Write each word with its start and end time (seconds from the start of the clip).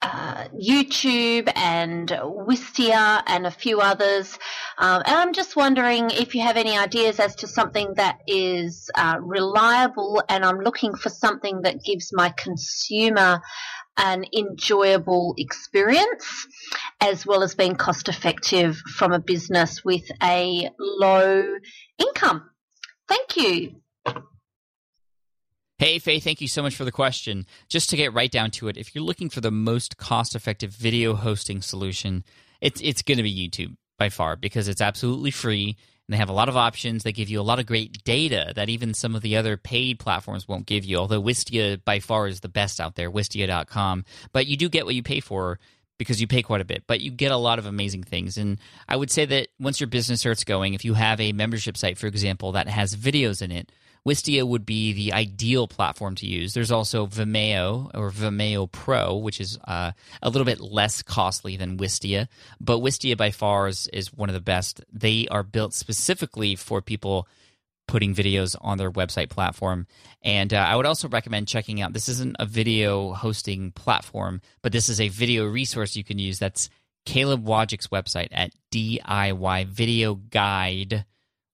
uh, 0.00 0.44
YouTube 0.54 1.50
and 1.56 2.08
Wistia 2.08 3.22
and 3.26 3.46
a 3.46 3.50
few 3.50 3.80
others. 3.80 4.38
Um, 4.78 5.02
and 5.04 5.16
I'm 5.16 5.32
just 5.32 5.56
wondering 5.56 6.10
if 6.10 6.34
you 6.34 6.42
have 6.42 6.56
any 6.56 6.78
ideas 6.78 7.18
as 7.18 7.34
to 7.36 7.46
something 7.48 7.94
that 7.94 8.18
is 8.26 8.90
uh, 8.94 9.18
reliable 9.20 10.22
and 10.28 10.44
I'm 10.44 10.60
looking 10.60 10.94
for 10.94 11.08
something 11.08 11.62
that 11.62 11.82
gives 11.84 12.12
my 12.12 12.30
consumer 12.30 13.40
an 13.96 14.24
enjoyable 14.32 15.34
experience 15.36 16.46
as 17.00 17.26
well 17.26 17.42
as 17.42 17.56
being 17.56 17.74
cost 17.74 18.08
effective 18.08 18.76
from 18.96 19.12
a 19.12 19.18
business 19.18 19.84
with 19.84 20.04
a 20.22 20.70
low 20.78 21.56
income. 21.98 22.50
Thank 23.08 23.36
you. 23.36 23.80
Hey, 25.78 26.00
Faye, 26.00 26.18
thank 26.18 26.40
you 26.40 26.48
so 26.48 26.60
much 26.60 26.74
for 26.74 26.84
the 26.84 26.90
question. 26.90 27.46
Just 27.68 27.88
to 27.90 27.96
get 27.96 28.12
right 28.12 28.32
down 28.32 28.50
to 28.52 28.66
it, 28.66 28.76
if 28.76 28.96
you're 28.96 29.04
looking 29.04 29.30
for 29.30 29.40
the 29.40 29.52
most 29.52 29.96
cost 29.96 30.34
effective 30.34 30.72
video 30.72 31.14
hosting 31.14 31.62
solution, 31.62 32.24
it's, 32.60 32.80
it's 32.80 33.02
going 33.02 33.18
to 33.18 33.22
be 33.22 33.48
YouTube 33.48 33.76
by 33.96 34.08
far 34.08 34.34
because 34.34 34.66
it's 34.66 34.80
absolutely 34.80 35.30
free 35.30 35.76
and 36.08 36.14
they 36.14 36.18
have 36.18 36.30
a 36.30 36.32
lot 36.32 36.48
of 36.48 36.56
options. 36.56 37.04
They 37.04 37.12
give 37.12 37.28
you 37.28 37.40
a 37.40 37.42
lot 37.42 37.60
of 37.60 37.66
great 37.66 38.02
data 38.02 38.52
that 38.56 38.68
even 38.68 38.92
some 38.92 39.14
of 39.14 39.22
the 39.22 39.36
other 39.36 39.56
paid 39.56 40.00
platforms 40.00 40.48
won't 40.48 40.66
give 40.66 40.84
you, 40.84 40.96
although 40.96 41.22
Wistia 41.22 41.84
by 41.84 42.00
far 42.00 42.26
is 42.26 42.40
the 42.40 42.48
best 42.48 42.80
out 42.80 42.96
there, 42.96 43.08
wistia.com. 43.08 44.04
But 44.32 44.48
you 44.48 44.56
do 44.56 44.68
get 44.68 44.84
what 44.84 44.96
you 44.96 45.04
pay 45.04 45.20
for 45.20 45.60
because 45.96 46.20
you 46.20 46.26
pay 46.26 46.42
quite 46.42 46.60
a 46.60 46.64
bit, 46.64 46.88
but 46.88 47.00
you 47.00 47.12
get 47.12 47.30
a 47.30 47.36
lot 47.36 47.60
of 47.60 47.66
amazing 47.66 48.02
things. 48.02 48.36
And 48.36 48.58
I 48.88 48.96
would 48.96 49.12
say 49.12 49.26
that 49.26 49.48
once 49.60 49.78
your 49.78 49.88
business 49.88 50.20
starts 50.20 50.42
going, 50.42 50.74
if 50.74 50.84
you 50.84 50.94
have 50.94 51.20
a 51.20 51.32
membership 51.32 51.76
site, 51.76 51.98
for 51.98 52.08
example, 52.08 52.50
that 52.52 52.66
has 52.66 52.96
videos 52.96 53.42
in 53.42 53.52
it, 53.52 53.70
Wistia 54.08 54.48
would 54.48 54.64
be 54.64 54.94
the 54.94 55.12
ideal 55.12 55.68
platform 55.68 56.14
to 56.14 56.26
use. 56.26 56.54
There's 56.54 56.72
also 56.72 57.06
Vimeo 57.06 57.90
or 57.92 58.10
Vimeo 58.10 58.70
Pro, 58.72 59.16
which 59.16 59.38
is 59.38 59.58
uh, 59.68 59.92
a 60.22 60.30
little 60.30 60.46
bit 60.46 60.60
less 60.60 61.02
costly 61.02 61.58
than 61.58 61.76
Wistia, 61.76 62.28
but 62.58 62.78
Wistia 62.78 63.18
by 63.18 63.30
far 63.30 63.68
is, 63.68 63.86
is 63.92 64.10
one 64.10 64.30
of 64.30 64.32
the 64.32 64.40
best. 64.40 64.82
They 64.90 65.28
are 65.30 65.42
built 65.42 65.74
specifically 65.74 66.56
for 66.56 66.80
people 66.80 67.28
putting 67.86 68.14
videos 68.14 68.56
on 68.62 68.78
their 68.78 68.90
website 68.90 69.28
platform. 69.28 69.86
And 70.22 70.54
uh, 70.54 70.56
I 70.56 70.74
would 70.76 70.86
also 70.86 71.08
recommend 71.08 71.46
checking 71.46 71.82
out 71.82 71.92
this 71.92 72.08
isn't 72.08 72.36
a 72.38 72.46
video 72.46 73.12
hosting 73.12 73.72
platform, 73.72 74.40
but 74.62 74.72
this 74.72 74.88
is 74.88 75.02
a 75.02 75.08
video 75.08 75.44
resource 75.44 75.96
you 75.96 76.04
can 76.04 76.18
use. 76.18 76.38
That's 76.38 76.70
Caleb 77.04 77.44
Wojcik's 77.44 77.88
website 77.88 78.28
at 78.30 78.52
DIY 78.72 79.66
Video 79.66 80.14
Guide 80.14 81.04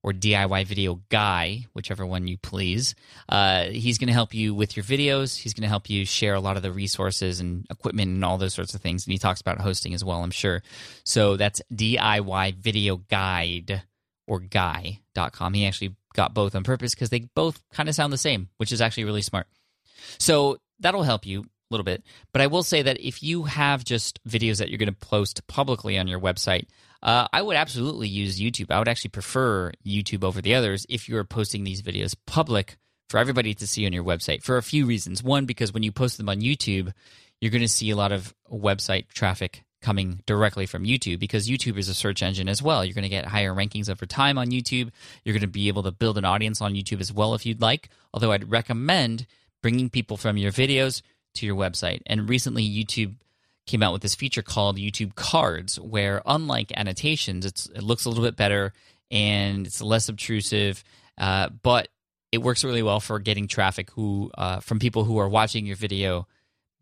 or 0.04 0.12
DIY 0.12 0.66
Video 0.66 1.00
Guy, 1.08 1.64
whichever 1.72 2.04
one 2.04 2.28
you 2.28 2.36
please. 2.36 2.94
Uh, 3.26 3.64
he's 3.64 3.96
going 3.96 4.08
to 4.08 4.12
help 4.12 4.34
you 4.34 4.54
with 4.54 4.76
your 4.76 4.84
videos. 4.84 5.38
He's 5.38 5.54
going 5.54 5.62
to 5.62 5.68
help 5.68 5.88
you 5.88 6.04
share 6.04 6.34
a 6.34 6.40
lot 6.40 6.58
of 6.58 6.62
the 6.62 6.70
resources 6.70 7.40
and 7.40 7.66
equipment 7.70 8.10
and 8.10 8.22
all 8.22 8.36
those 8.36 8.52
sorts 8.52 8.74
of 8.74 8.82
things. 8.82 9.06
And 9.06 9.12
he 9.12 9.18
talks 9.18 9.40
about 9.40 9.62
hosting 9.62 9.94
as 9.94 10.04
well, 10.04 10.22
I'm 10.22 10.30
sure. 10.30 10.62
So 11.04 11.38
that's 11.38 11.62
DIY 11.72 12.56
Video 12.56 12.98
Guide 12.98 13.82
or 14.26 14.40
guy.com. 14.40 15.54
He 15.54 15.66
actually 15.66 15.96
got 16.12 16.34
both 16.34 16.54
on 16.54 16.64
purpose 16.64 16.94
because 16.94 17.08
they 17.08 17.20
both 17.34 17.62
kind 17.72 17.88
of 17.88 17.94
sound 17.94 18.12
the 18.12 18.18
same, 18.18 18.50
which 18.58 18.72
is 18.72 18.82
actually 18.82 19.04
really 19.04 19.22
smart. 19.22 19.46
So 20.18 20.58
that'll 20.80 21.02
help 21.02 21.24
you 21.24 21.46
little 21.74 21.84
bit. 21.84 22.02
But 22.32 22.42
I 22.42 22.46
will 22.46 22.62
say 22.62 22.82
that 22.82 23.00
if 23.00 23.22
you 23.22 23.44
have 23.44 23.84
just 23.84 24.22
videos 24.28 24.58
that 24.58 24.68
you're 24.68 24.78
going 24.78 24.88
to 24.88 25.06
post 25.06 25.46
publicly 25.46 25.98
on 25.98 26.08
your 26.08 26.20
website, 26.20 26.66
uh, 27.02 27.28
I 27.32 27.42
would 27.42 27.56
absolutely 27.56 28.08
use 28.08 28.40
YouTube. 28.40 28.70
I 28.70 28.78
would 28.78 28.88
actually 28.88 29.10
prefer 29.10 29.72
YouTube 29.84 30.24
over 30.24 30.40
the 30.40 30.54
others 30.54 30.86
if 30.88 31.08
you're 31.08 31.24
posting 31.24 31.64
these 31.64 31.82
videos 31.82 32.14
public 32.26 32.76
for 33.10 33.18
everybody 33.18 33.54
to 33.54 33.66
see 33.66 33.84
on 33.86 33.92
your 33.92 34.04
website 34.04 34.42
for 34.42 34.56
a 34.56 34.62
few 34.62 34.86
reasons. 34.86 35.22
One, 35.22 35.44
because 35.44 35.72
when 35.72 35.82
you 35.82 35.92
post 35.92 36.16
them 36.16 36.28
on 36.28 36.40
YouTube, 36.40 36.92
you're 37.40 37.50
going 37.50 37.62
to 37.62 37.68
see 37.68 37.90
a 37.90 37.96
lot 37.96 38.12
of 38.12 38.34
website 38.50 39.08
traffic 39.08 39.64
coming 39.82 40.22
directly 40.24 40.64
from 40.64 40.84
YouTube 40.84 41.18
because 41.18 41.46
YouTube 41.46 41.76
is 41.76 41.90
a 41.90 41.94
search 41.94 42.22
engine 42.22 42.48
as 42.48 42.62
well. 42.62 42.84
You're 42.84 42.94
going 42.94 43.02
to 43.02 43.10
get 43.10 43.26
higher 43.26 43.54
rankings 43.54 43.90
over 43.90 44.06
time 44.06 44.38
on 44.38 44.48
YouTube. 44.48 44.90
You're 45.24 45.34
going 45.34 45.42
to 45.42 45.46
be 45.46 45.68
able 45.68 45.82
to 45.82 45.92
build 45.92 46.16
an 46.16 46.24
audience 46.24 46.62
on 46.62 46.72
YouTube 46.72 47.02
as 47.02 47.12
well 47.12 47.34
if 47.34 47.44
you'd 47.44 47.60
like. 47.60 47.90
Although 48.14 48.32
I'd 48.32 48.50
recommend 48.50 49.26
bringing 49.62 49.90
people 49.90 50.16
from 50.16 50.38
your 50.38 50.52
videos 50.52 51.02
to 51.34 51.46
your 51.46 51.56
website. 51.56 52.02
And 52.06 52.28
recently, 52.28 52.68
YouTube 52.68 53.14
came 53.66 53.82
out 53.82 53.92
with 53.92 54.02
this 54.02 54.14
feature 54.14 54.42
called 54.42 54.76
YouTube 54.76 55.14
Cards, 55.14 55.80
where 55.80 56.22
unlike 56.26 56.72
annotations, 56.76 57.46
it 57.46 57.82
looks 57.82 58.04
a 58.04 58.08
little 58.08 58.24
bit 58.24 58.36
better 58.36 58.72
and 59.10 59.66
it's 59.66 59.80
less 59.80 60.08
obtrusive, 60.08 60.84
uh, 61.18 61.48
but 61.62 61.88
it 62.32 62.42
works 62.42 62.64
really 62.64 62.82
well 62.82 63.00
for 63.00 63.18
getting 63.18 63.46
traffic 63.46 63.90
who 63.92 64.30
uh, 64.36 64.60
from 64.60 64.78
people 64.78 65.04
who 65.04 65.18
are 65.18 65.28
watching 65.28 65.66
your 65.66 65.76
video 65.76 66.26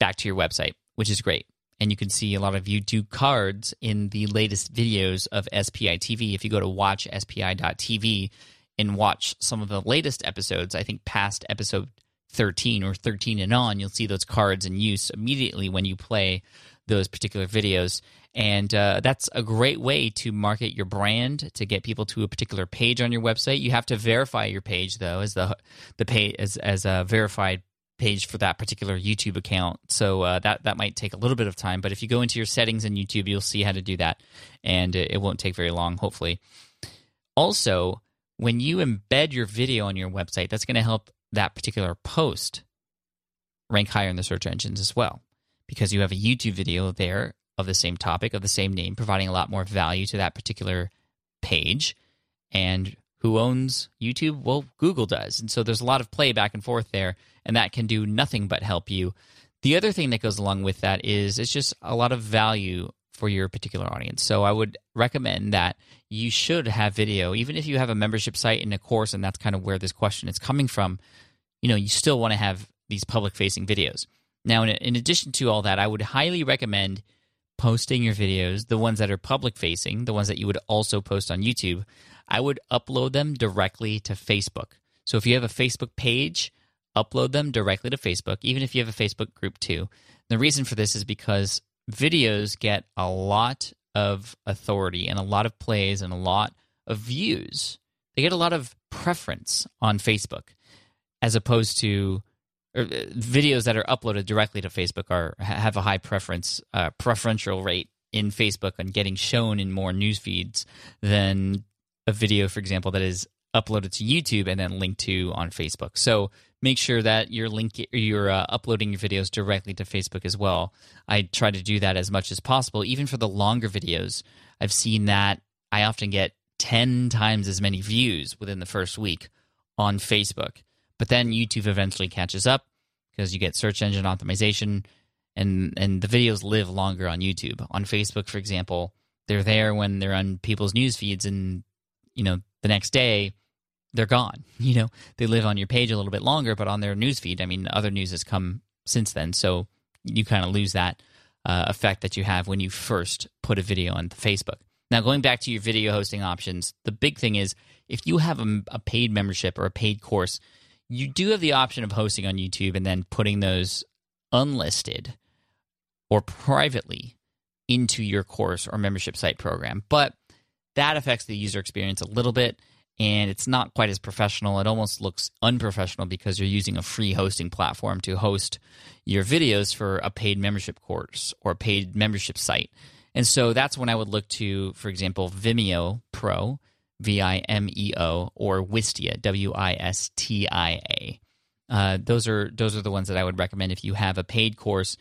back 0.01 0.17
to 0.17 0.29
your 0.29 0.37
website, 0.37 0.73
which 0.97 1.11
is 1.11 1.21
great. 1.21 1.47
And 1.79 1.91
you 1.91 1.97
can 1.97 2.11
see 2.11 2.35
a 2.35 2.41
lot 2.41 2.55
of 2.55 2.65
YouTube 2.65 3.11
cards 3.11 3.75
in 3.81 4.09
the 4.11 4.27
latest 4.29 4.73
videos 4.73 5.27
of 5.33 5.49
SPI 5.53 5.99
TV. 5.99 6.35
If 6.35 6.45
you 6.45 6.51
go 6.51 6.61
to 6.61 6.67
watchspi.tv 6.67 8.31
and 8.79 8.97
watch 8.97 9.35
some 9.41 9.63
of 9.63 9.69
the 9.69 9.81
latest 9.81 10.25
episodes, 10.25 10.75
I 10.75 10.85
think 10.85 11.05
past 11.05 11.45
episode 11.49 11.89
13 12.33 12.85
or 12.85 12.95
13 12.95 13.39
and 13.39 13.53
on, 13.53 13.81
you'll 13.81 13.89
see 13.89 14.07
those 14.07 14.25
cards 14.25 14.67
in 14.67 14.77
use 14.77 15.11
immediately 15.11 15.69
when 15.69 15.85
you 15.85 15.97
play 15.97 16.43
those 16.87 17.09
particular 17.09 17.47
videos. 17.47 18.01
And 18.35 18.75
uh, 18.75 19.01
that's 19.03 19.29
a 19.33 19.43
great 19.43 19.81
way 19.81 20.11
to 20.11 20.33
market 20.33 20.75
your 20.75 20.87
brand 20.87 21.51
to 21.55 21.67
get 21.67 21.83
people 21.83 22.07
to 22.07 22.23
a 22.23 22.29
particular 22.29 22.65
page 22.65 23.01
on 23.01 23.13
your 23.13 23.21
website. 23.21 23.61
You 23.61 23.73
have 23.73 23.87
to 23.87 23.97
verify 23.97 24.47
your 24.47 24.63
page 24.63 24.99
though 24.99 25.21
as 25.21 25.35
the 25.35 25.57
the 25.99 26.07
page 26.07 26.37
as 26.39 26.57
as 26.57 26.87
a 26.87 27.05
verified 27.07 27.63
page 27.99 28.27
for 28.27 28.39
that 28.39 28.59
particular 28.59 28.99
YouTube 28.99 29.37
account. 29.37 29.79
So 29.89 30.23
uh, 30.23 30.39
that 30.41 30.63
that 30.65 30.79
might 30.79 30.97
take 30.97 31.13
a 31.13 31.19
little 31.19 31.37
bit 31.37 31.47
of 31.47 31.57
time. 31.57 31.83
But 31.83 31.93
if 31.93 32.03
you 32.03 32.09
go 32.09 32.23
into 32.23 32.39
your 32.39 32.47
settings 32.47 32.87
in 32.87 32.95
YouTube, 32.95 33.29
you'll 33.29 33.43
see 33.43 33.63
how 33.63 33.73
to 33.73 33.83
do 33.83 33.99
that, 33.99 34.23
and 34.65 34.97
it, 34.97 35.13
it 35.13 35.19
won't 35.19 35.39
take 35.39 35.55
very 35.55 35.71
long, 35.71 35.99
hopefully. 35.99 36.41
Also, 37.37 38.03
when 38.39 38.61
you 38.61 38.79
embed 38.79 39.33
your 39.33 39.47
video 39.47 39.87
on 39.87 39.97
your 39.97 40.11
website, 40.11 40.49
that's 40.49 40.65
going 40.65 40.75
to 40.75 40.83
help 40.83 41.11
that 41.33 41.55
particular 41.55 41.95
post 41.95 42.63
rank 43.71 43.89
higher 43.89 44.09
in 44.09 44.17
the 44.17 44.23
search 44.23 44.47
engines 44.47 44.81
as 44.81 44.95
well 44.95 45.23
because 45.67 45.93
you 45.93 46.01
have 46.01 46.13
a 46.13 46.17
YouTube 46.17 46.53
video 46.53 46.93
there 46.93 47.35
of 47.59 47.67
the 47.67 47.75
same 47.75 47.97
topic, 47.97 48.35
of 48.35 48.43
the 48.43 48.49
same 48.49 48.73
name, 48.73 48.95
providing 48.95 49.29
a 49.29 49.33
lot 49.33 49.51
more 49.51 49.65
value 49.65 50.07
to 50.07 50.19
that 50.19 50.35
particular 50.35 50.91
page. 51.41 51.97
And 52.51 52.97
who 53.21 53.39
owns 53.39 53.89
YouTube? 54.01 54.43
Well, 54.43 54.65
Google 54.79 55.07
does. 55.07 55.41
And 55.41 55.51
so 55.51 55.63
there's 55.63 55.81
a 55.81 55.87
lot 55.87 56.01
of 56.01 56.11
play 56.11 56.33
back 56.33 56.55
and 56.55 56.63
forth 56.63 56.91
there, 56.93 57.17
and 57.45 57.57
that 57.57 57.73
can 57.73 57.87
do 57.87 58.05
nothing 58.05 58.49
but 58.49 58.63
help 58.63 58.91
you. 58.91 59.15
The 59.63 59.77
other 59.77 59.93
thing 59.93 60.11
that 60.11 60.21
goes 60.21 60.39
along 60.39 60.63
with 60.63 60.81
that 60.81 61.05
is 61.05 61.39
it's 61.39 61.53
just 61.53 61.75
a 61.81 61.95
lot 61.95 62.13
of 62.13 62.21
value 62.21 62.91
for 63.13 63.29
your 63.29 63.49
particular 63.49 63.87
audience. 63.87 64.23
So 64.23 64.43
I 64.43 64.53
would 64.53 64.79
recommend 64.95 65.53
that 65.53 65.77
you 66.09 66.31
should 66.31 66.69
have 66.69 66.95
video, 66.95 67.35
even 67.35 67.57
if 67.57 67.67
you 67.67 67.79
have 67.79 67.91
a 67.91 67.95
membership 67.95 68.37
site 68.37 68.63
and 68.63 68.75
a 68.75 68.79
course, 68.79 69.15
and 69.15 69.23
that's 69.23 69.39
kind 69.39 69.55
of 69.55 69.65
where 69.65 69.79
this 69.79 69.93
question 69.93 70.29
is 70.29 70.39
coming 70.39 70.69
from. 70.69 70.99
You 71.61 71.69
know, 71.69 71.77
you 71.77 71.89
still 71.89 72.19
want 72.19 72.33
to 72.33 72.39
have 72.39 72.69
these 72.89 73.05
public 73.05 73.35
facing 73.35 73.67
videos. 73.67 74.07
Now, 74.45 74.63
in, 74.65 74.71
in 74.71 74.97
addition 74.97 75.33
to 75.33 75.51
all 75.51 75.63
that, 75.63 75.79
I 75.79 75.87
would 75.87 76.03
highly 76.03 76.43
recommend 76.45 77.03
posting 77.59 78.03
your 78.03 78.15
videos, 78.15 78.69
the 78.69 78.79
ones 78.79 78.99
that 78.99 79.11
are 79.11 79.19
public 79.19 79.57
facing, 79.57 80.05
the 80.05 80.13
ones 80.13 80.29
that 80.29 80.39
you 80.39 80.47
would 80.47 80.59
also 80.67 81.01
post 81.01 81.31
on 81.31 81.43
YouTube. 81.43 81.85
I 82.29 82.41
would 82.41 82.59
upload 82.71 83.13
them 83.13 83.35
directly 83.35 84.01
to 84.01 84.15
Facebook. 84.15 84.73
So 85.05 85.17
if 85.17 85.27
you 85.27 85.35
have 85.35 85.45
a 85.45 85.49
Facebook 85.49 85.91
page, 85.97 86.53
upload 86.97 87.33
them 87.33 87.51
directly 87.51 87.91
to 87.91 87.97
Facebook, 87.97 88.39
even 88.43 88.63
if 88.63 88.75
you 88.75 88.85
have 88.85 88.89
a 88.89 89.03
Facebook 89.03 89.35
group 89.35 89.59
too. 89.59 89.89
The 90.29 90.39
reason 90.39 90.65
for 90.65 90.75
this 90.75 90.97
is 90.97 91.05
because 91.05 91.63
videos 91.91 92.59
get 92.59 92.85
a 92.97 93.09
lot 93.09 93.73
of 93.95 94.37
authority 94.47 95.09
and 95.09 95.19
a 95.19 95.23
lot 95.23 95.47
of 95.47 95.59
plays 95.59 96.03
and 96.03 96.13
a 96.13 96.17
lot 96.17 96.55
of 96.87 96.99
views. 96.99 97.79
They 98.15 98.23
get 98.23 98.33
a 98.33 98.37
lot 98.37 98.53
of 98.53 98.75
preference 98.91 99.67
on 99.81 99.99
Facebook 99.99 100.55
as 101.21 101.35
opposed 101.35 101.79
to 101.79 102.23
or, 102.75 102.83
uh, 102.83 102.85
videos 103.15 103.65
that 103.65 103.77
are 103.77 103.85
uploaded 103.85 104.27
directly 104.27 104.61
to 104.61 104.69
Facebook 104.69 105.11
are 105.11 105.35
have 105.39 105.77
a 105.77 105.83
high 105.83 105.99
preference 105.99 106.61
uh, 106.73 106.91
preferential 106.99 107.63
rate 107.63 107.89
in 108.13 108.31
Facebook 108.31 108.73
on 108.79 108.87
getting 108.87 109.15
shown 109.15 109.59
in 109.59 109.73
more 109.73 109.93
news 109.93 110.19
feeds 110.19 110.67
than 111.01 111.65
a 112.07 112.13
video, 112.13 112.49
for 112.49 112.61
example, 112.61 112.91
that 112.91 113.03
is 113.03 113.29
uploaded 113.55 113.91
to 113.93 114.05
YouTube 114.05 114.49
and 114.49 114.59
then 114.59 114.79
link 114.79 114.99
to 114.99 115.33
on 115.35 115.51
Facebook. 115.51 115.91
So 115.95 116.31
make 116.63 116.79
sure 116.79 117.03
that 117.03 117.31
you're 117.31 117.49
linking, 117.49 117.87
you're 117.93 118.31
uh, 118.31 118.47
uploading 118.49 118.93
your 118.93 119.01
videos 119.01 119.31
directly 119.31 119.75
to 119.75 119.85
Facebook 119.85 120.25
as 120.25 120.37
well. 120.37 120.73
I 121.09 121.23
try 121.23 121.51
to 121.51 121.63
do 121.63 121.81
that 121.81 121.97
as 121.97 122.11
much 122.11 122.31
as 122.31 122.41
possible, 122.41 122.85
even 122.85 123.07
for 123.07 123.17
the 123.17 123.29
longer 123.29 123.69
videos. 123.69 124.23
I've 124.61 124.73
seen 124.73 125.07
that 125.07 125.43
I 125.71 125.83
often 125.85 126.11
get 126.11 126.33
ten 126.59 127.09
times 127.09 127.49
as 127.49 127.61
many 127.61 127.81
views 127.81 128.39
within 128.39 128.61
the 128.61 128.67
first 128.67 128.97
week 128.97 129.29
on 129.77 129.99
Facebook, 129.99 130.63
but 130.99 131.09
then 131.09 131.33
YouTube 131.33 131.67
eventually 131.67 132.09
catches 132.09 132.47
up 132.47 132.67
because 133.11 133.35
you 133.35 133.41
get 133.41 133.57
search 133.57 133.83
engine 133.83 134.05
optimization, 134.05 134.85
and 135.35 135.75
and 135.77 136.01
the 136.01 136.09
videos 136.09 136.45
live 136.45 136.71
longer 136.71 137.09
on 137.09 137.21
YouTube. 137.21 137.67
On 137.71 137.85
Facebook, 137.85 138.29
for 138.29 138.39
example, 138.39 138.95
they're 139.29 139.43
there 139.43 139.75
when 139.75 139.99
they're 139.99 140.15
on 140.15 140.39
people's 140.39 140.75
news 140.75 140.97
feeds, 140.97 141.27
and 141.27 141.65
you 142.15 142.23
know 142.23 142.39
the 142.63 142.69
next 142.69 142.91
day 142.91 143.35
they're 143.93 144.07
gone. 144.07 144.45
You 144.63 144.77
know, 144.77 144.89
they 145.17 145.27
live 145.27 145.45
on 145.45 145.57
your 145.57 145.67
page 145.67 145.91
a 145.91 145.97
little 145.97 146.13
bit 146.13 146.23
longer, 146.23 146.55
but 146.55 146.69
on 146.69 146.79
their 146.79 146.95
newsfeed, 146.95 147.41
I 147.41 147.47
mean, 147.47 147.67
other 147.73 147.91
news 147.91 148.13
has 148.13 148.23
come 148.23 148.61
since 148.87 149.13
then. 149.13 149.33
So 149.33 149.67
you 150.05 150.25
kind 150.25 150.45
of 150.45 150.53
lose 150.53 150.73
that 150.73 151.03
uh, 151.45 151.65
effect 151.67 152.03
that 152.03 152.17
you 152.17 152.23
have 152.23 152.47
when 152.47 152.61
you 152.61 152.71
first 152.71 153.27
put 153.43 153.59
a 153.59 153.63
video 153.63 153.93
on 153.93 154.09
Facebook. 154.11 154.61
Now, 154.89 155.01
going 155.01 155.21
back 155.21 155.41
to 155.41 155.51
your 155.51 155.61
video 155.61 155.91
hosting 155.91 156.23
options, 156.23 156.75
the 156.85 156.93
big 156.93 157.19
thing 157.19 157.35
is 157.35 157.57
if 157.89 158.07
you 158.07 158.19
have 158.19 158.39
a, 158.39 158.63
a 158.69 158.79
paid 158.79 159.11
membership 159.11 159.59
or 159.59 159.65
a 159.65 159.71
paid 159.71 160.01
course, 160.01 160.39
you 160.89 161.09
do 161.09 161.31
have 161.31 161.41
the 161.41 161.55
option 161.55 161.83
of 161.83 161.93
hosting 161.93 162.25
on 162.25 162.35
YouTube 162.35 162.77
and 162.77 162.87
then 162.87 163.05
putting 163.11 163.41
those 163.41 163.83
unlisted 164.31 165.15
or 166.09 166.21
privately 166.21 167.17
into 167.67 168.03
your 168.03 168.23
course 168.23 168.69
or 168.69 168.79
membership 168.79 169.17
site 169.17 169.39
program. 169.39 169.83
But 169.89 170.15
that 170.77 170.97
affects 170.97 171.25
the 171.25 171.37
user 171.37 171.59
experience 171.59 172.01
a 172.01 172.09
little 172.09 172.33
bit 172.33 172.61
and 172.99 173.31
it's 173.31 173.47
not 173.47 173.75
quite 173.75 173.91
as 173.91 173.99
professional. 173.99 174.61
It 174.61 174.67
almost 174.67 175.01
looks 175.01 175.31
unprofessional 175.41 176.07
because 176.07 176.39
you're 176.39 176.49
using 176.49 176.77
a 176.77 176.83
free 176.83 177.13
hosting 177.13 177.51
platform 177.51 178.01
to 178.03 178.17
host 178.17 178.59
your 179.05 179.25
videos 179.25 179.75
for 179.75 179.99
a 179.99 180.11
paid 180.11 180.39
membership 180.39 180.81
course 180.81 181.35
or 181.41 181.53
a 181.53 181.57
paid 181.57 181.97
membership 181.97 182.39
site. 182.39 182.71
And 183.15 183.27
so 183.27 183.53
that's 183.53 183.77
when 183.77 183.89
I 183.89 183.95
would 183.95 184.09
look 184.09 184.29
to, 184.29 184.73
for 184.75 184.89
example, 184.89 185.29
Vimeo 185.29 186.03
Pro, 186.13 186.59
V 187.01 187.21
I 187.21 187.39
M 187.39 187.69
E 187.71 187.93
O, 187.97 188.31
or 188.35 188.65
Wistia, 188.65 189.21
W 189.21 189.53
I 189.53 189.75
S 189.75 190.11
T 190.17 190.49
I 190.51 190.81
A. 190.91 191.21
Uh, 191.69 191.99
those 192.03 192.29
are 192.29 192.51
those 192.55 192.77
are 192.77 192.83
the 192.83 192.91
ones 192.91 193.09
that 193.09 193.17
I 193.17 193.25
would 193.25 193.39
recommend 193.39 193.73
if 193.73 193.85
you 193.85 193.95
have 193.95 194.19
a 194.19 194.25
paid 194.25 194.57
course. 194.57 194.97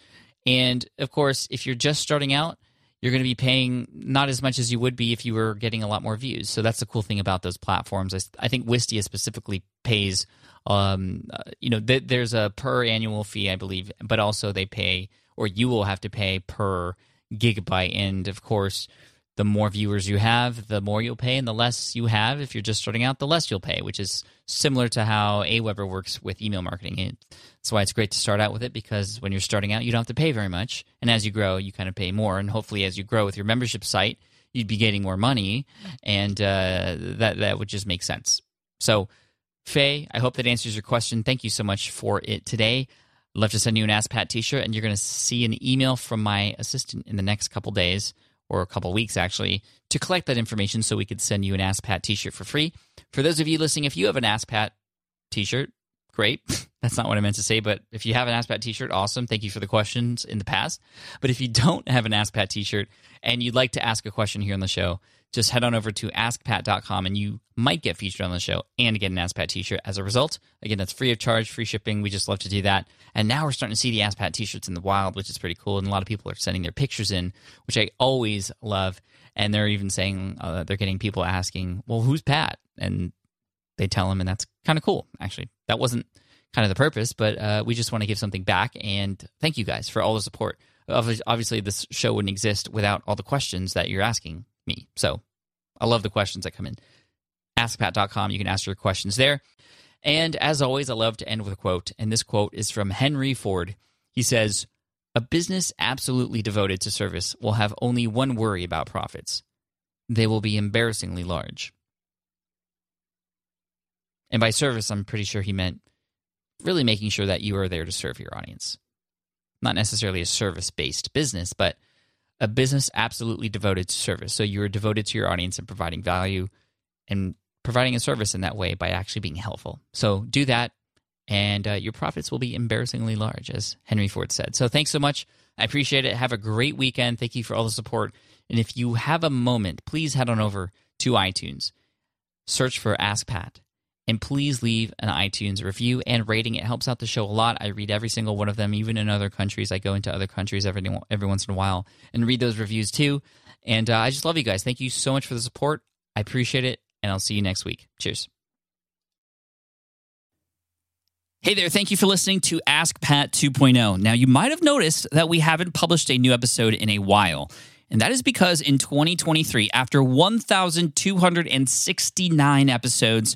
And 0.45 0.85
of 0.97 1.11
course, 1.11 1.47
if 1.51 1.65
you're 1.65 1.75
just 1.75 2.01
starting 2.01 2.33
out, 2.33 2.57
you're 3.01 3.11
going 3.11 3.23
to 3.23 3.29
be 3.29 3.35
paying 3.35 3.87
not 3.93 4.29
as 4.29 4.41
much 4.41 4.59
as 4.59 4.71
you 4.71 4.79
would 4.79 4.95
be 4.95 5.11
if 5.11 5.25
you 5.25 5.33
were 5.33 5.55
getting 5.55 5.81
a 5.81 5.87
lot 5.87 6.03
more 6.03 6.15
views. 6.15 6.49
So 6.49 6.61
that's 6.61 6.79
the 6.79 6.85
cool 6.85 7.01
thing 7.01 7.19
about 7.19 7.41
those 7.41 7.57
platforms. 7.57 8.13
I, 8.13 8.19
I 8.45 8.47
think 8.47 8.67
Wistia 8.67 9.03
specifically 9.03 9.63
pays, 9.83 10.27
um, 10.67 11.23
uh, 11.33 11.43
you 11.59 11.71
know, 11.71 11.79
th- 11.79 12.03
there's 12.05 12.33
a 12.35 12.53
per 12.55 12.85
annual 12.85 13.23
fee, 13.23 13.49
I 13.49 13.55
believe, 13.55 13.91
but 14.03 14.19
also 14.19 14.51
they 14.51 14.65
pay, 14.65 15.09
or 15.35 15.47
you 15.47 15.67
will 15.67 15.85
have 15.85 16.01
to 16.01 16.09
pay 16.09 16.39
per 16.39 16.93
gigabyte. 17.33 17.95
And 17.95 18.27
of 18.27 18.43
course, 18.43 18.87
the 19.37 19.45
more 19.45 19.69
viewers 19.69 20.07
you 20.09 20.17
have, 20.17 20.67
the 20.67 20.81
more 20.81 21.01
you'll 21.01 21.15
pay, 21.15 21.37
and 21.37 21.47
the 21.47 21.53
less 21.53 21.95
you 21.95 22.05
have, 22.07 22.41
if 22.41 22.53
you're 22.53 22.61
just 22.61 22.81
starting 22.81 23.03
out, 23.03 23.19
the 23.19 23.27
less 23.27 23.49
you'll 23.49 23.61
pay, 23.61 23.81
which 23.81 23.99
is 23.99 24.23
similar 24.45 24.89
to 24.89 25.05
how 25.05 25.43
Aweber 25.43 25.87
works 25.87 26.21
with 26.21 26.41
email 26.41 26.61
marketing. 26.61 27.17
That's 27.29 27.71
why 27.71 27.81
it's 27.81 27.93
great 27.93 28.11
to 28.11 28.17
start 28.17 28.41
out 28.41 28.51
with 28.51 28.61
it 28.61 28.73
because 28.73 29.21
when 29.21 29.31
you're 29.31 29.41
starting 29.41 29.71
out, 29.71 29.85
you 29.85 29.91
don't 29.91 29.99
have 29.99 30.07
to 30.07 30.13
pay 30.13 30.31
very 30.31 30.49
much. 30.49 30.83
And 31.01 31.09
as 31.09 31.25
you 31.25 31.31
grow, 31.31 31.57
you 31.57 31.71
kind 31.71 31.87
of 31.87 31.95
pay 31.95 32.11
more. 32.11 32.39
And 32.39 32.49
hopefully, 32.49 32.83
as 32.83 32.97
you 32.97 33.03
grow 33.03 33.23
with 33.25 33.37
your 33.37 33.45
membership 33.45 33.85
site, 33.85 34.19
you'd 34.53 34.67
be 34.67 34.77
getting 34.77 35.01
more 35.01 35.17
money. 35.17 35.65
And 36.03 36.39
uh, 36.41 36.95
that, 36.99 37.37
that 37.37 37.57
would 37.57 37.69
just 37.69 37.87
make 37.87 38.03
sense. 38.03 38.41
So, 38.79 39.07
Faye, 39.65 40.07
I 40.11 40.19
hope 40.19 40.35
that 40.35 40.47
answers 40.47 40.75
your 40.75 40.81
question. 40.81 41.23
Thank 41.23 41.43
you 41.43 41.49
so 41.49 41.63
much 41.63 41.91
for 41.91 42.19
it 42.23 42.45
today. 42.45 42.87
I'd 43.33 43.39
love 43.39 43.51
to 43.51 43.59
send 43.59 43.77
you 43.77 43.85
an 43.85 43.89
Ask 43.89 44.09
Pat 44.09 44.27
t 44.27 44.41
shirt, 44.41 44.65
and 44.65 44.75
you're 44.75 44.81
going 44.81 44.93
to 44.93 45.01
see 45.01 45.45
an 45.45 45.63
email 45.65 45.95
from 45.95 46.21
my 46.21 46.53
assistant 46.59 47.07
in 47.07 47.15
the 47.15 47.23
next 47.23 47.47
couple 47.47 47.71
days 47.71 48.13
or 48.51 48.61
a 48.61 48.67
couple 48.67 48.91
weeks 48.91 49.15
actually 49.15 49.63
to 49.89 49.97
collect 49.97 50.27
that 50.27 50.37
information 50.37 50.83
so 50.83 50.97
we 50.97 51.05
could 51.05 51.21
send 51.21 51.45
you 51.45 51.53
an 51.53 51.61
Ask 51.61 51.83
Pat 51.83 52.03
t 52.03 52.15
shirt 52.15 52.33
for 52.33 52.43
free. 52.43 52.73
For 53.13 53.23
those 53.23 53.39
of 53.39 53.47
you 53.47 53.57
listening, 53.57 53.85
if 53.85 53.95
you 53.95 54.07
have 54.07 54.17
an 54.17 54.25
Ask 54.25 54.49
Pat 54.49 54.73
t 55.31 55.45
shirt, 55.45 55.71
great. 56.13 56.67
That's 56.81 56.97
not 56.97 57.07
what 57.07 57.17
I 57.17 57.21
meant 57.21 57.35
to 57.35 57.43
say, 57.43 57.59
but 57.59 57.81
if 57.91 58.07
you 58.07 58.15
have 58.15 58.27
an 58.27 58.33
Ask 58.33 58.49
Pat 58.49 58.61
t-shirt, 58.61 58.91
awesome. 58.91 59.27
Thank 59.27 59.43
you 59.43 59.51
for 59.51 59.59
the 59.59 59.67
questions 59.67 60.25
in 60.25 60.39
the 60.39 60.45
past. 60.45 60.81
But 61.19 61.29
if 61.29 61.39
you 61.39 61.47
don't 61.47 61.87
have 61.87 62.07
an 62.07 62.13
Ask 62.13 62.33
Pat 62.33 62.49
t-shirt 62.49 62.87
and 63.21 63.43
you'd 63.43 63.53
like 63.53 63.73
to 63.73 63.85
ask 63.85 64.05
a 64.07 64.11
question 64.11 64.41
here 64.41 64.55
on 64.55 64.61
the 64.61 64.67
show, 64.67 64.99
just 65.31 65.51
head 65.51 65.63
on 65.63 65.75
over 65.75 65.91
to 65.91 66.09
askpat.com 66.09 67.05
and 67.05 67.15
you 67.15 67.39
might 67.55 67.83
get 67.83 67.97
featured 67.97 68.25
on 68.25 68.31
the 68.31 68.39
show 68.39 68.63
and 68.79 68.99
get 68.99 69.11
an 69.11 69.17
Ask 69.19 69.35
Pat 69.35 69.49
t-shirt 69.49 69.79
as 69.85 69.99
a 69.99 70.03
result. 70.03 70.39
Again, 70.63 70.79
that's 70.79 70.91
free 70.91 71.11
of 71.11 71.19
charge, 71.19 71.51
free 71.51 71.65
shipping. 71.65 72.01
We 72.01 72.09
just 72.09 72.27
love 72.27 72.39
to 72.39 72.49
do 72.49 72.63
that. 72.63 72.87
And 73.13 73.27
now 73.27 73.45
we're 73.45 73.51
starting 73.51 73.75
to 73.75 73.79
see 73.79 73.91
the 73.91 74.01
Ask 74.01 74.17
Pat 74.17 74.33
t-shirts 74.33 74.67
in 74.67 74.73
the 74.73 74.81
wild, 74.81 75.15
which 75.15 75.29
is 75.29 75.37
pretty 75.37 75.55
cool. 75.55 75.77
And 75.77 75.87
a 75.87 75.91
lot 75.91 76.01
of 76.01 76.07
people 76.07 76.31
are 76.31 76.35
sending 76.35 76.63
their 76.63 76.71
pictures 76.71 77.11
in, 77.11 77.31
which 77.67 77.77
I 77.77 77.89
always 77.99 78.51
love. 78.59 78.99
And 79.35 79.53
they're 79.53 79.67
even 79.67 79.91
saying 79.91 80.37
uh, 80.41 80.63
they're 80.63 80.77
getting 80.77 80.97
people 80.97 81.23
asking, 81.23 81.83
well, 81.85 82.01
who's 82.01 82.23
Pat? 82.23 82.57
And 82.77 83.13
they 83.77 83.87
tell 83.87 84.09
them, 84.09 84.19
and 84.19 84.27
that's 84.27 84.47
kind 84.65 84.77
of 84.77 84.83
cool, 84.83 85.07
actually. 85.19 85.49
That 85.67 85.77
wasn't– 85.77 86.07
kind 86.53 86.65
of 86.65 86.69
the 86.69 86.75
purpose, 86.75 87.13
but 87.13 87.37
uh, 87.37 87.63
we 87.65 87.75
just 87.75 87.91
want 87.91 88.01
to 88.01 88.07
give 88.07 88.17
something 88.17 88.43
back. 88.43 88.75
And 88.79 89.23
thank 89.39 89.57
you 89.57 89.65
guys 89.65 89.89
for 89.89 90.01
all 90.01 90.13
the 90.13 90.21
support. 90.21 90.59
Obviously, 90.89 91.61
this 91.61 91.85
show 91.91 92.13
wouldn't 92.13 92.29
exist 92.29 92.69
without 92.69 93.03
all 93.07 93.15
the 93.15 93.23
questions 93.23 93.73
that 93.73 93.89
you're 93.89 94.01
asking 94.01 94.45
me. 94.67 94.87
So 94.95 95.21
I 95.79 95.85
love 95.85 96.03
the 96.03 96.09
questions 96.09 96.43
that 96.43 96.51
come 96.51 96.65
in. 96.65 96.75
AskPat.com. 97.57 98.31
You 98.31 98.37
can 98.37 98.47
ask 98.47 98.65
your 98.65 98.75
questions 98.75 99.15
there. 99.15 99.41
And 100.03 100.35
as 100.37 100.61
always, 100.61 100.89
I 100.89 100.95
love 100.95 101.17
to 101.17 101.29
end 101.29 101.43
with 101.43 101.53
a 101.53 101.57
quote. 101.57 101.91
And 101.97 102.11
this 102.11 102.23
quote 102.23 102.53
is 102.53 102.71
from 102.71 102.89
Henry 102.89 103.33
Ford. 103.33 103.75
He 104.11 104.23
says, 104.23 104.67
A 105.15 105.21
business 105.21 105.71
absolutely 105.79 106.41
devoted 106.41 106.81
to 106.81 106.91
service 106.91 107.35
will 107.39 107.53
have 107.53 107.73
only 107.81 108.07
one 108.07 108.35
worry 108.35 108.63
about 108.63 108.87
profits 108.87 109.43
they 110.11 110.27
will 110.27 110.41
be 110.41 110.57
embarrassingly 110.57 111.23
large. 111.23 111.73
And 114.29 114.41
by 114.41 114.49
service, 114.49 114.91
I'm 114.91 115.05
pretty 115.05 115.23
sure 115.23 115.41
he 115.41 115.53
meant 115.53 115.79
really 116.63 116.83
making 116.83 117.09
sure 117.09 117.25
that 117.25 117.41
you 117.41 117.57
are 117.57 117.69
there 117.69 117.85
to 117.85 117.91
serve 117.91 118.19
your 118.19 118.35
audience. 118.37 118.77
Not 119.61 119.75
necessarily 119.75 120.21
a 120.21 120.25
service 120.25 120.71
based 120.71 121.13
business, 121.13 121.53
but 121.53 121.77
a 122.39 122.47
business 122.47 122.89
absolutely 122.93 123.49
devoted 123.49 123.87
to 123.87 123.95
service. 123.95 124.33
So 124.33 124.43
you're 124.43 124.69
devoted 124.69 125.05
to 125.07 125.17
your 125.17 125.29
audience 125.29 125.59
and 125.59 125.67
providing 125.67 126.01
value 126.01 126.47
and 127.07 127.35
providing 127.63 127.95
a 127.95 127.99
service 127.99 128.33
in 128.33 128.41
that 128.41 128.55
way 128.55 128.73
by 128.73 128.89
actually 128.89 129.21
being 129.21 129.35
helpful. 129.35 129.79
So 129.93 130.21
do 130.21 130.45
that, 130.45 130.71
and 131.27 131.67
uh, 131.67 131.73
your 131.73 131.93
profits 131.93 132.31
will 132.31 132.39
be 132.39 132.55
embarrassingly 132.55 133.15
large, 133.15 133.51
as 133.51 133.77
Henry 133.83 134.07
Ford 134.07 134.31
said. 134.31 134.55
So 134.55 134.67
thanks 134.67 134.89
so 134.89 134.99
much. 134.99 135.27
I 135.57 135.63
appreciate 135.63 136.05
it. 136.05 136.15
Have 136.15 136.31
a 136.31 136.37
great 136.37 136.75
weekend. 136.75 137.19
Thank 137.19 137.35
you 137.35 137.43
for 137.43 137.55
all 137.55 137.63
the 137.63 137.71
support. 137.71 138.15
And 138.49 138.59
if 138.59 138.75
you 138.75 138.95
have 138.95 139.23
a 139.23 139.29
moment, 139.29 139.85
please 139.85 140.15
head 140.15 140.29
on 140.29 140.39
over 140.39 140.71
to 140.99 141.11
iTunes, 141.11 141.71
search 142.47 142.79
for 142.79 142.99
Ask 142.99 143.27
Pat 143.27 143.59
and 144.07 144.19
please 144.19 144.63
leave 144.63 144.93
an 144.99 145.09
iTunes 145.09 145.63
review 145.63 146.01
and 146.05 146.27
rating. 146.27 146.55
It 146.55 146.63
helps 146.63 146.87
out 146.87 146.99
the 146.99 147.07
show 147.07 147.23
a 147.23 147.25
lot. 147.25 147.57
I 147.61 147.67
read 147.67 147.91
every 147.91 148.09
single 148.09 148.35
one 148.35 148.49
of 148.49 148.55
them, 148.55 148.73
even 148.73 148.97
in 148.97 149.09
other 149.09 149.29
countries. 149.29 149.71
I 149.71 149.79
go 149.79 149.93
into 149.93 150.13
other 150.13 150.27
countries 150.27 150.65
every 150.65 150.83
every 151.09 151.27
once 151.27 151.45
in 151.45 151.53
a 151.53 151.57
while 151.57 151.85
and 152.13 152.25
read 152.25 152.39
those 152.39 152.57
reviews 152.57 152.91
too. 152.91 153.21
And 153.63 153.89
uh, 153.89 153.97
I 153.97 154.09
just 154.09 154.25
love 154.25 154.37
you 154.37 154.43
guys. 154.43 154.63
Thank 154.63 154.79
you 154.79 154.89
so 154.89 155.13
much 155.13 155.27
for 155.27 155.33
the 155.33 155.39
support. 155.39 155.81
I 156.15 156.19
appreciate 156.19 156.65
it, 156.65 156.79
and 157.03 157.11
I'll 157.11 157.19
see 157.19 157.35
you 157.35 157.41
next 157.41 157.63
week. 157.63 157.87
Cheers. 157.99 158.27
Hey 161.43 161.55
there, 161.55 161.69
thank 161.69 161.89
you 161.89 161.97
for 161.97 162.05
listening 162.05 162.39
to 162.41 162.61
Ask 162.67 163.01
Pat 163.01 163.31
2.0. 163.31 163.99
Now, 163.99 164.13
you 164.13 164.27
might 164.27 164.51
have 164.51 164.61
noticed 164.61 165.07
that 165.11 165.27
we 165.27 165.39
haven't 165.39 165.73
published 165.73 166.11
a 166.11 166.17
new 166.19 166.33
episode 166.33 166.75
in 166.75 166.87
a 166.87 166.99
while. 166.99 167.49
And 167.89 167.99
that 167.99 168.11
is 168.11 168.21
because 168.21 168.61
in 168.61 168.77
2023, 168.77 169.71
after 169.73 170.03
1,269 170.03 172.69
episodes, 172.69 173.35